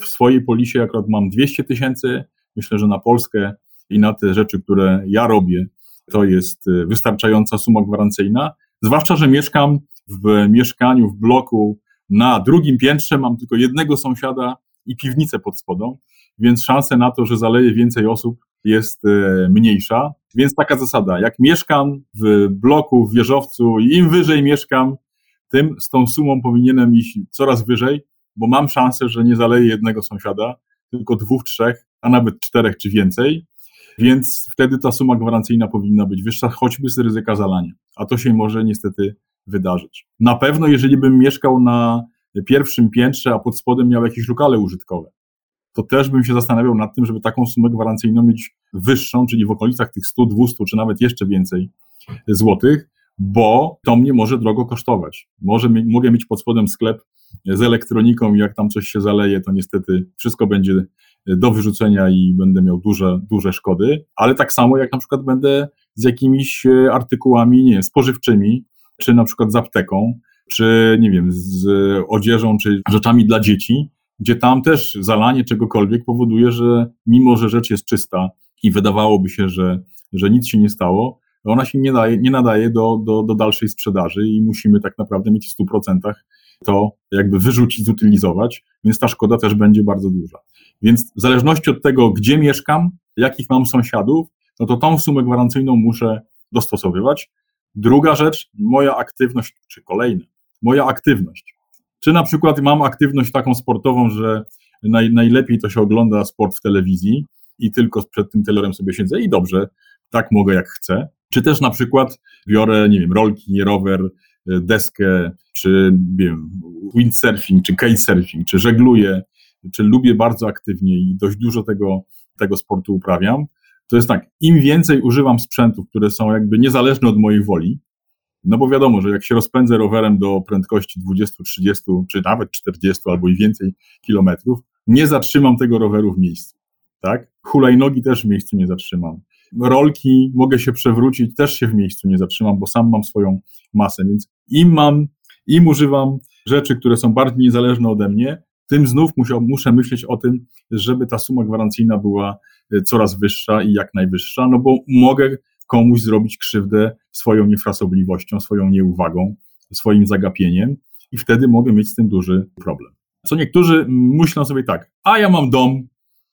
[0.00, 2.24] w swojej polisie akurat mam 200 tysięcy.
[2.56, 3.52] Myślę, że na Polskę
[3.90, 5.66] i na te rzeczy, które ja robię,
[6.10, 8.50] to jest y, wystarczająca suma gwarancyjna.
[8.82, 11.78] Zwłaszcza, że mieszkam w mieszkaniu, w bloku
[12.10, 15.98] na drugim piętrze, mam tylko jednego sąsiada i piwnicę pod spodą,
[16.38, 20.12] więc szanse na to, że zaleje więcej osób jest y, mniejsza.
[20.34, 24.96] Więc taka zasada, jak mieszkam w bloku, w wieżowcu im wyżej mieszkam,
[25.48, 28.00] tym z tą sumą powinienem iść coraz wyżej,
[28.36, 30.54] bo mam szansę, że nie zaleję jednego sąsiada,
[30.90, 33.46] tylko dwóch, trzech, a nawet czterech czy więcej,
[34.00, 38.34] więc wtedy ta suma gwarancyjna powinna być wyższa, choćby z ryzyka zalania, a to się
[38.34, 40.06] może niestety wydarzyć.
[40.20, 42.04] Na pewno, jeżeli bym mieszkał na
[42.46, 45.10] pierwszym piętrze, a pod spodem miał jakieś lokale użytkowe,
[45.72, 49.50] to też bym się zastanawiał nad tym, żeby taką sumę gwarancyjną mieć wyższą, czyli w
[49.50, 51.70] okolicach tych 100, 200 czy nawet jeszcze więcej
[52.28, 55.28] złotych, bo to mnie może drogo kosztować.
[55.42, 57.02] Może, mogę mieć pod spodem sklep
[57.46, 60.84] z elektroniką i jak tam coś się zaleje, to niestety wszystko będzie
[61.26, 65.68] do wyrzucenia i będę miał duże, duże szkody, ale tak samo jak na przykład będę
[65.94, 68.64] z jakimiś e, artykułami, nie wiem, spożywczymi,
[68.98, 70.12] czy na przykład z apteką,
[70.50, 71.66] czy nie wiem, z
[72.08, 77.70] odzieżą, czy rzeczami dla dzieci, gdzie tam też zalanie czegokolwiek powoduje, że mimo, że rzecz
[77.70, 78.30] jest czysta
[78.62, 82.70] i wydawałoby się, że, że nic się nie stało, ona się nie, daje, nie nadaje
[82.70, 86.12] do, do, do dalszej sprzedaży i musimy tak naprawdę mieć w 100%
[86.64, 90.38] to jakby wyrzucić, zutylizować, więc ta szkoda też będzie bardzo duża.
[90.82, 94.28] Więc w zależności od tego, gdzie mieszkam, jakich mam sąsiadów,
[94.60, 96.20] no to tą sumę gwarancyjną muszę
[96.52, 97.30] dostosowywać.
[97.74, 100.24] Druga rzecz, moja aktywność, czy kolejna,
[100.62, 101.54] moja aktywność.
[102.00, 104.44] Czy na przykład mam aktywność taką sportową, że
[104.82, 107.26] naj, najlepiej to się ogląda sport w telewizji
[107.58, 109.68] i tylko przed tym telewizorem sobie siedzę i dobrze,
[110.10, 111.08] tak mogę jak chcę.
[111.32, 114.00] Czy też na przykład biorę, nie wiem, rolki, rower,
[114.46, 116.50] deskę, czy wiem,
[116.94, 119.22] windsurfing, czy kitesurfing, czy żegluję,
[119.72, 122.02] czy lubię bardzo aktywnie i dość dużo tego,
[122.38, 123.44] tego sportu uprawiam,
[123.86, 127.80] to jest tak, im więcej używam sprzętów, które są jakby niezależne od mojej woli,
[128.44, 133.02] no bo wiadomo, że jak się rozpędzę rowerem do prędkości 20, 30, czy nawet 40
[133.06, 136.58] albo i więcej kilometrów, nie zatrzymam tego roweru w miejscu,
[137.00, 137.32] tak?
[137.42, 139.20] Hulajnogi też w miejscu nie zatrzymam.
[139.60, 143.40] Rolki mogę się przewrócić, też się w miejscu nie zatrzymam, bo sam mam swoją
[143.74, 145.06] masę, więc im mam,
[145.46, 150.16] im używam rzeczy, które są bardziej niezależne ode mnie, tym znów muszę, muszę myśleć o
[150.16, 152.38] tym, żeby ta suma gwarancyjna była
[152.72, 158.68] e, coraz wyższa i jak najwyższa, no bo mogę komuś zrobić krzywdę swoją niefrasobliwością, swoją
[158.68, 159.34] nieuwagą,
[159.72, 160.76] swoim zagapieniem
[161.12, 162.92] i wtedy mogę mieć z tym duży problem.
[163.26, 165.82] Co niektórzy myślą sobie tak, a ja mam dom,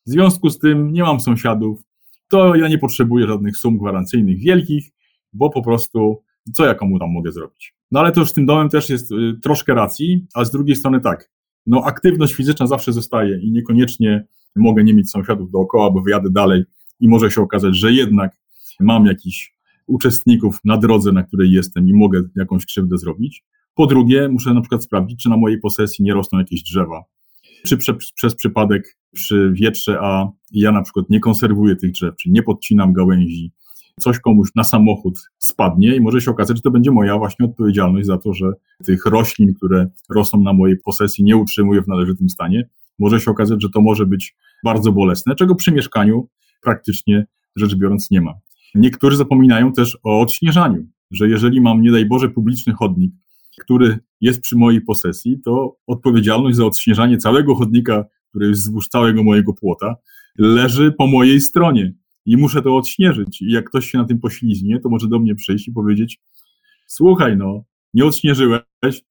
[0.05, 1.83] w związku z tym nie mam sąsiadów,
[2.27, 4.91] to ja nie potrzebuję żadnych sum gwarancyjnych wielkich,
[5.33, 7.73] bo po prostu co ja komu tam mogę zrobić?
[7.91, 10.75] No ale to już z tym domem też jest y, troszkę racji, a z drugiej
[10.75, 11.31] strony tak,
[11.65, 16.63] no aktywność fizyczna zawsze zostaje i niekoniecznie mogę nie mieć sąsiadów dookoła, bo wyjadę dalej
[16.99, 18.37] i może się okazać, że jednak
[18.79, 19.55] mam jakiś
[19.87, 23.43] uczestników na drodze, na której jestem i mogę jakąś krzywdę zrobić.
[23.75, 27.03] Po drugie, muszę na przykład sprawdzić, czy na mojej posesji nie rosną jakieś drzewa,
[27.65, 32.29] czy prze, przez przypadek przy wietrze, a ja na przykład nie konserwuję tych drzew, czy
[32.29, 33.51] nie podcinam gałęzi,
[33.99, 38.07] coś komuś na samochód spadnie i może się okazać, że to będzie moja właśnie odpowiedzialność
[38.07, 38.51] za to, że
[38.85, 42.69] tych roślin, które rosną na mojej posesji, nie utrzymuję w należytym stanie.
[42.99, 46.27] Może się okazać, że to może być bardzo bolesne, czego przy mieszkaniu
[46.61, 48.33] praktycznie rzecz biorąc nie ma.
[48.75, 53.11] Niektórzy zapominają też o odśnieżaniu, że jeżeli mam, nie daj Boże, publiczny chodnik,
[53.61, 59.23] który jest przy mojej posesji, to odpowiedzialność za odśnieżanie całego chodnika, który jest wzdłuż całego
[59.23, 59.95] mojego płota,
[60.37, 61.93] leży po mojej stronie
[62.27, 63.41] i muszę to odśnieżyć.
[63.41, 66.19] I jak ktoś się na tym poślizgnie, to może do mnie przyjść i powiedzieć:
[66.87, 67.63] Słuchaj, no,
[67.93, 69.03] nie odśnieżyłeś,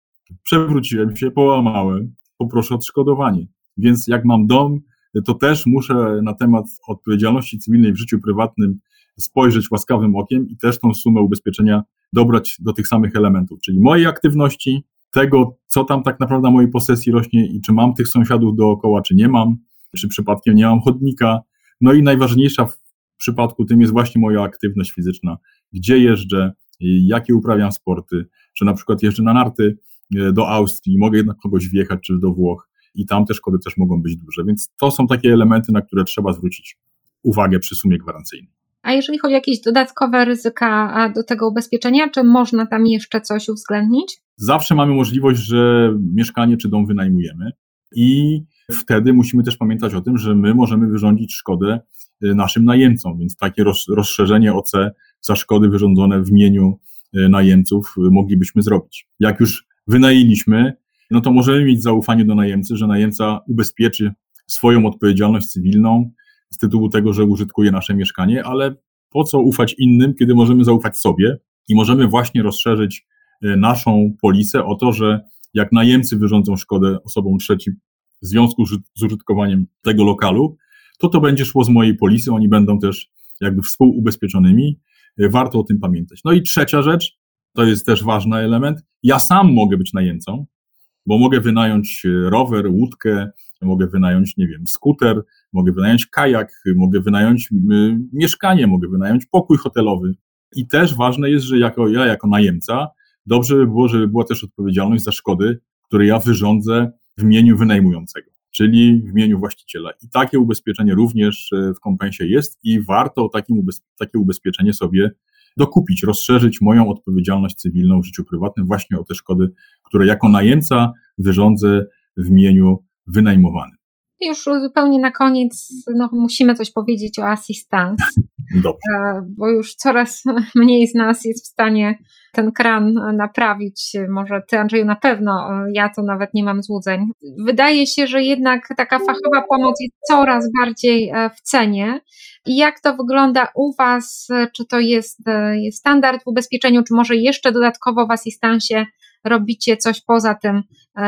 [0.42, 3.46] przewróciłem się, połamałem, poproszę odszkodowanie.
[3.76, 4.80] Więc jak mam dom,
[5.24, 8.78] to też muszę na temat odpowiedzialności cywilnej w życiu prywatnym
[9.18, 14.06] spojrzeć łaskawym okiem i też tą sumę ubezpieczenia dobrać do tych samych elementów, czyli mojej
[14.06, 18.56] aktywności, tego, co tam tak naprawdę na mojej posesji rośnie i czy mam tych sąsiadów
[18.56, 19.56] dookoła, czy nie mam,
[19.96, 21.40] czy przypadkiem nie mam chodnika.
[21.80, 22.66] No i najważniejsza
[23.16, 25.36] przypadku tym jest właśnie moja aktywność fizyczna.
[25.72, 29.78] Gdzie jeżdżę, jakie uprawiam sporty, czy na przykład jeżdżę na narty
[30.16, 33.76] e, do Austrii, mogę jednak kogoś wjechać, czy do Włoch i tam te szkody też
[33.76, 34.44] mogą być duże.
[34.44, 36.78] Więc to są takie elementy, na które trzeba zwrócić
[37.22, 38.52] uwagę przy sumie gwarancyjnej.
[38.82, 43.48] A jeżeli chodzi o jakieś dodatkowe ryzyka do tego ubezpieczenia, czy można tam jeszcze coś
[43.48, 44.16] uwzględnić?
[44.36, 47.50] Zawsze mamy możliwość, że mieszkanie czy dom wynajmujemy
[47.94, 48.40] i
[48.72, 51.80] wtedy musimy też pamiętać o tym, że my możemy wyrządzić szkodę y,
[52.20, 54.72] naszym najemcom, więc takie rozszerzenie OC
[55.20, 56.78] za szkody wyrządzone w imieniu
[57.16, 59.08] y, najemców y, moglibyśmy zrobić.
[59.20, 60.72] Jak już wynajęliśmy,
[61.10, 64.12] no to możemy mieć zaufanie do najemcy, że najemca ubezpieczy
[64.46, 66.10] swoją odpowiedzialność cywilną
[66.50, 68.74] z tytułu tego, że użytkuje nasze mieszkanie, ale
[69.10, 71.36] po co ufać innym, kiedy możemy zaufać sobie
[71.68, 73.06] i możemy właśnie rozszerzyć
[73.42, 75.20] naszą polisę o to, że
[75.54, 77.74] jak najemcy wyrządzą szkodę osobom trzecim
[78.22, 80.56] w związku z użytkowaniem tego lokalu,
[80.98, 84.78] to to będzie szło z mojej polisy, oni będą też jakby współubezpieczonymi.
[85.18, 86.20] E, warto o tym pamiętać.
[86.24, 87.18] No i trzecia rzecz,
[87.52, 90.46] to jest też ważny element, ja sam mogę być najemcą,
[91.06, 93.30] bo mogę wynająć e, rower, łódkę,
[93.62, 97.48] mogę wynająć, nie wiem, skuter, mogę wynająć kajak, mogę wynająć
[98.12, 100.14] mieszkanie, mogę wynająć pokój hotelowy.
[100.56, 102.88] I też ważne jest, że jako ja, jako najemca,
[103.26, 108.30] dobrze by było, żeby była też odpowiedzialność za szkody, które ja wyrządzę w imieniu wynajmującego,
[108.56, 109.90] czyli w imieniu właściciela.
[110.02, 113.66] I takie ubezpieczenie również e, w kompensie jest i warto takim
[113.98, 115.10] takie ubezpieczenie sobie
[115.56, 119.48] dokupić, rozszerzyć moją odpowiedzialność cywilną w życiu prywatnym właśnie o te szkody,
[119.84, 123.75] które jako najemca wyrządzę w imieniu wynajmowanym.
[124.20, 128.04] Już zupełnie na koniec no, musimy coś powiedzieć o assistance,
[128.54, 128.90] Dobrze.
[128.94, 130.22] E, bo już coraz
[130.54, 131.98] mniej z nas jest w stanie
[132.32, 133.92] ten kran naprawić.
[134.08, 137.06] Może ty, Andrzeju, na pewno, ja to nawet nie mam złudzeń.
[137.38, 142.00] Wydaje się, że jednak taka fachowa pomoc jest coraz bardziej e, w cenie.
[142.46, 144.28] I jak to wygląda u Was?
[144.56, 148.86] Czy to jest, e, jest standard w ubezpieczeniu, czy może jeszcze dodatkowo w asystansie
[149.24, 150.62] robicie coś poza tym,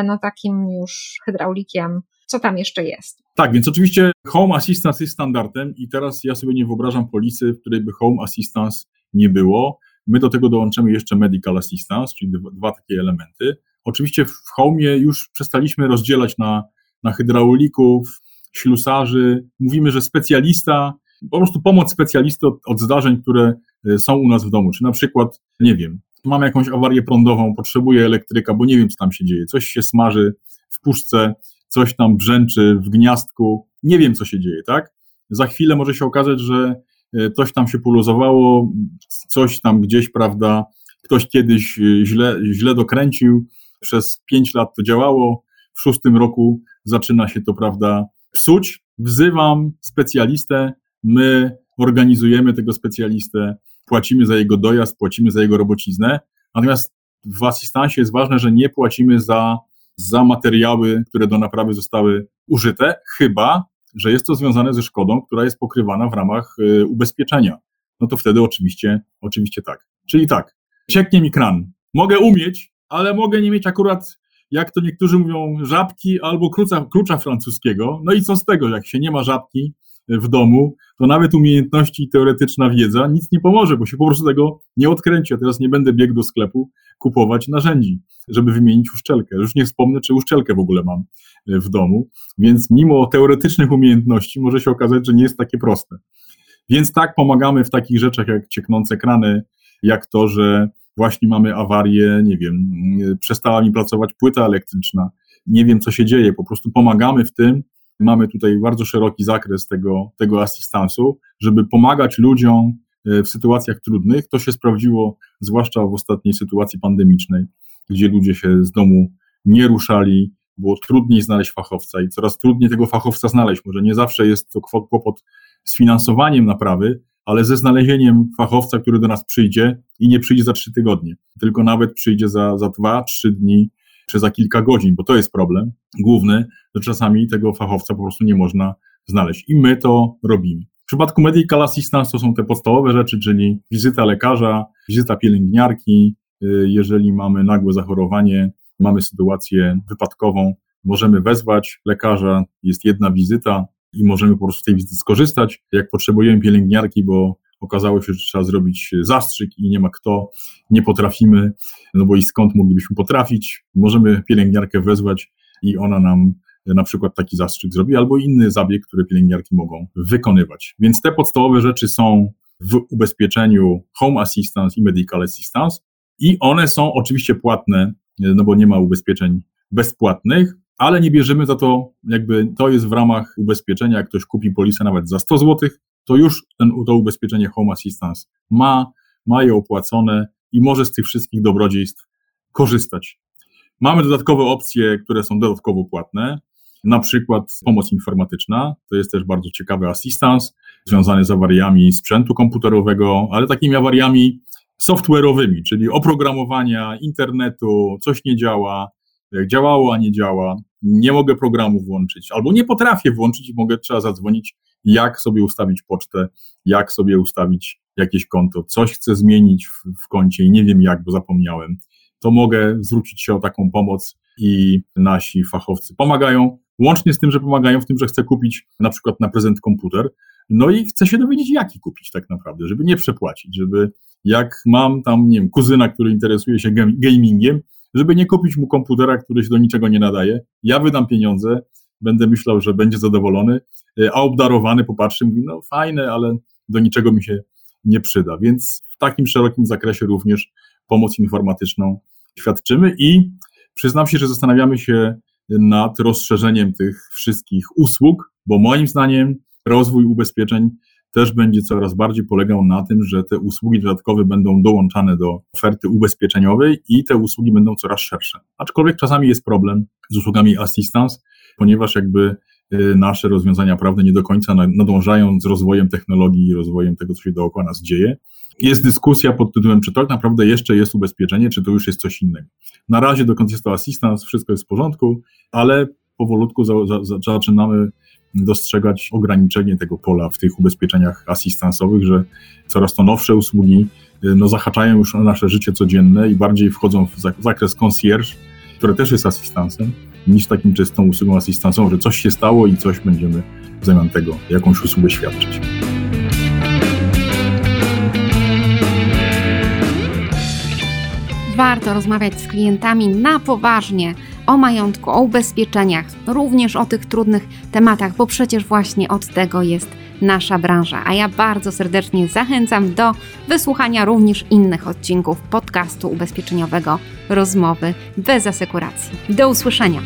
[0.05, 2.03] no takim już hydraulikiem?
[2.29, 3.23] Co tam jeszcze jest?
[3.35, 7.61] Tak, więc oczywiście Home Assistance jest standardem i teraz ja sobie nie wyobrażam polisy, w
[7.61, 9.79] której by Home Assistance nie było.
[10.07, 13.57] My do tego dołączymy jeszcze Medical Assistance, czyli dwa, dwa takie elementy.
[13.85, 16.65] Oczywiście w Home już przestaliśmy rozdzielać na,
[17.03, 18.21] na hydraulików,
[18.53, 19.47] ślusarzy.
[19.61, 20.95] Mówimy, że specjalista,
[21.31, 23.55] po prostu pomoc specjalisty od, od zdarzeń, które
[23.87, 24.71] e, są u nas w domu.
[24.71, 28.97] Czy na przykład, nie wiem, mam jakąś awarię prądową, potrzebuję elektryka, bo nie wiem, co
[28.99, 29.47] tam się dzieje.
[29.47, 30.35] Coś się smaży
[30.71, 31.35] w puszce,
[31.69, 34.91] coś tam brzęczy w gniazdku, nie wiem co się dzieje, tak?
[35.31, 36.81] Za chwilę może się okazać, że
[37.15, 38.73] e, coś tam się poluzowało,
[39.29, 40.65] coś tam gdzieś, prawda,
[41.05, 43.47] ktoś kiedyś e, źle, źle dokręcił,
[43.81, 48.85] przez pięć lat to działało, w szóstym roku zaczyna się to, prawda, psuć.
[48.99, 50.73] Wzywam specjalistę,
[51.05, 56.21] my organizujemy tego specjalistę, płacimy za jego dojazd, płacimy za jego robociznę,
[56.55, 59.59] natomiast w asystansie jest ważne, że nie płacimy za
[59.99, 65.45] za materiały, które do naprawy zostały użyte, chyba, że jest to związane ze szkodą, która
[65.45, 67.59] jest pokrywana w ramach y, ubezpieczenia.
[68.01, 69.87] No to wtedy oczywiście, oczywiście tak.
[70.11, 70.57] Czyli tak,
[70.91, 71.73] cieknie mi kran.
[71.95, 74.19] Mogę umieć, ale mogę nie mieć akurat,
[74.51, 78.01] jak to niektórzy mówią, żabki albo klucza, klucza francuskiego.
[78.05, 79.75] No i co z tego, jak się nie ma żabki,
[80.09, 84.27] w domu, to nawet umiejętności i teoretyczna wiedza nic nie pomoże, bo się po prostu
[84.27, 85.35] tego nie odkręci.
[85.35, 89.37] A teraz nie będę biegł do sklepu kupować narzędzi, żeby wymienić uszczelkę.
[89.37, 90.99] Już nie wspomnę, czy uszczelkę w ogóle mam
[91.49, 95.97] e, w domu, więc mimo teoretycznych umiejętności może się okazać, że nie jest takie proste.
[96.71, 99.43] Więc tak pomagamy w takich rzeczach jak cieknące krany,
[99.83, 102.71] jak to, że właśnie mamy awarię, nie wiem,
[103.21, 105.11] przestała mi pracować płyta elektryczna,
[105.47, 107.63] nie wiem co się dzieje, po prostu pomagamy w tym.
[108.01, 112.73] Mamy tutaj bardzo szeroki zakres tego, tego asystansu, żeby pomagać ludziom
[113.07, 114.29] e, w sytuacjach trudnych.
[114.29, 117.45] To się sprawdziło zwłaszcza w ostatniej sytuacji pandemicznej,
[117.91, 119.13] gdzie ludzie się z domu
[119.45, 123.63] nie ruszali, było trudniej znaleźć fachowca i coraz trudniej tego fachowca znaleźć.
[123.67, 125.25] Może nie zawsze jest to kłopot
[125.65, 130.53] z finansowaniem naprawy, ale ze znalezieniem fachowca, który do nas przyjdzie i nie przyjdzie za
[130.53, 133.71] trzy tygodnie, tylko nawet przyjdzie za, za dwa, trzy dni
[134.09, 138.25] czy za kilka godzin, bo to jest problem główny, że czasami tego fachowca po prostu
[138.25, 138.75] nie można
[139.07, 139.45] znaleźć.
[139.49, 140.63] I my to robimy.
[140.83, 146.67] W przypadku medical assistance to są te podstawowe rzeczy, czyli wizyta lekarza, wizyta pielęgniarki, y,
[146.69, 154.33] jeżeli mamy nagłe zachorowanie, mamy sytuację wypadkową, możemy wezwać lekarza, jest jedna wizyta, i możemy
[154.33, 155.63] po prostu z tej wizyty skorzystać.
[155.73, 160.31] Jak potrzebujemy pielęgniarki, bo okazało się, że trzeba zrobić zastrzyk i nie ma kto,
[160.71, 161.53] nie potrafimy,
[161.95, 166.35] no bo i skąd moglibyśmy potrafić, możemy pielęgniarkę wezwać i ona nam
[166.67, 170.75] na przykład taki zastrzyk zrobi, albo inny zabieg, który pielęgniarki mogą wykonywać.
[170.79, 175.81] Więc te podstawowe rzeczy są w ubezpieczeniu Home Assistance i Medical Assistance
[176.19, 179.41] i one są oczywiście płatne, no bo nie ma ubezpieczeń
[179.71, 184.51] bezpłatnych, ale nie bierzemy za to, jakby to jest w ramach ubezpieczenia, jak ktoś kupi
[184.51, 185.69] polisę nawet za 100 zł,
[186.09, 188.93] to już ten, to ubezpieczenie Home Assistance ma,
[189.27, 192.07] ma je opłacone i może z tych wszystkich dobrodziejstw
[192.53, 193.21] korzystać.
[193.81, 196.39] Mamy dodatkowe opcje, które są dodatkowo płatne,
[196.85, 200.53] na przykład pomoc informatyczna, to jest też bardzo ciekawy assistance,
[200.85, 204.41] związany z awariami sprzętu komputerowego, ale takimi awariami
[204.83, 208.89] software'owymi, czyli oprogramowania, internetu, coś nie działa,
[209.51, 214.01] działało, a nie działa, nie mogę programu włączyć, albo nie potrafię włączyć i mogę, trzeba
[214.01, 214.57] zadzwonić,
[214.93, 216.29] jak sobie ustawić pocztę,
[216.65, 221.03] jak sobie ustawić jakieś konto, coś chcę zmienić w, w koncie i nie wiem jak,
[221.05, 221.77] bo zapomniałem,
[222.21, 227.41] to mogę zwrócić się o taką pomoc i nasi fachowcy pomagają, łącznie z tym, że
[227.41, 230.11] pomagają w tym, że chcę kupić na przykład na prezent komputer,
[230.51, 233.91] no i chcę się dowiedzieć, jaki kupić tak naprawdę, żeby nie przepłacić, żeby
[234.25, 237.61] jak mam tam, nie wiem, kuzyna, który interesuje się gamingiem,
[237.95, 240.41] żeby nie kupić mu komputera, który się do niczego nie nadaje.
[240.63, 241.61] Ja wydam pieniądze,
[242.01, 243.61] będę myślał, że będzie zadowolony,
[244.01, 246.37] e, a obdarowany popatrzy, mówi, no fajne, ale
[246.69, 247.39] do niczego mi się
[247.85, 248.39] nie przyda.
[248.39, 250.53] Więc w takim szerokim zakresie również
[250.87, 252.01] pomoc informatyczną
[252.39, 253.31] świadczymy i
[253.75, 255.17] przyznam się, że zastanawiamy się
[255.49, 259.35] nad rozszerzeniem tych wszystkich usług, bo moim zdaniem
[259.67, 260.71] rozwój ubezpieczeń
[261.13, 265.89] też będzie coraz bardziej polegał na tym, że te usługi dodatkowe będą dołączane do oferty
[265.89, 268.39] ubezpieczeniowej i te usługi będą coraz szersze.
[268.59, 271.19] Aczkolwiek czasami jest problem z usługami assistance,
[271.57, 272.37] ponieważ jakby
[272.75, 277.23] y, nasze rozwiązania prawne nie do końca nadążają z rozwojem technologii i rozwojem tego, co
[277.23, 278.17] się dookoła nas dzieje.
[278.61, 282.01] Jest dyskusja pod tytułem, czy to tak naprawdę jeszcze jest ubezpieczenie, czy to już jest
[282.01, 282.49] coś innego.
[282.89, 285.21] Na razie, dokąd jest to assistance, wszystko jest w porządku,
[285.53, 285.87] ale
[286.19, 287.89] powolutku za, za, za, zaczynamy
[288.45, 292.25] dostrzegać ograniczenie tego pola w tych ubezpieczeniach asystansowych, że
[292.67, 293.87] coraz to nowsze usługi
[294.25, 298.29] y, no, zahaczają już o nasze życie codzienne i bardziej wchodzą w zakres concierge,
[298.79, 299.93] które też jest asystansem,
[300.27, 303.43] niż takim czystą usługą asystansową, że coś się stało i coś będziemy
[303.81, 305.61] w zamian tego jakąś usługę świadczyć.
[311.57, 314.15] Warto rozmawiać z klientami na poważnie
[314.49, 319.89] o majątku, o ubezpieczeniach, również o tych trudnych tematach, bo przecież właśnie od tego jest
[320.21, 321.03] nasza branża.
[321.07, 323.13] A ja bardzo serdecznie zachęcam do
[323.49, 329.19] wysłuchania również innych odcinków podcastu ubezpieczeniowego Rozmowy bez asekuracji.
[329.29, 330.01] Do usłyszenia.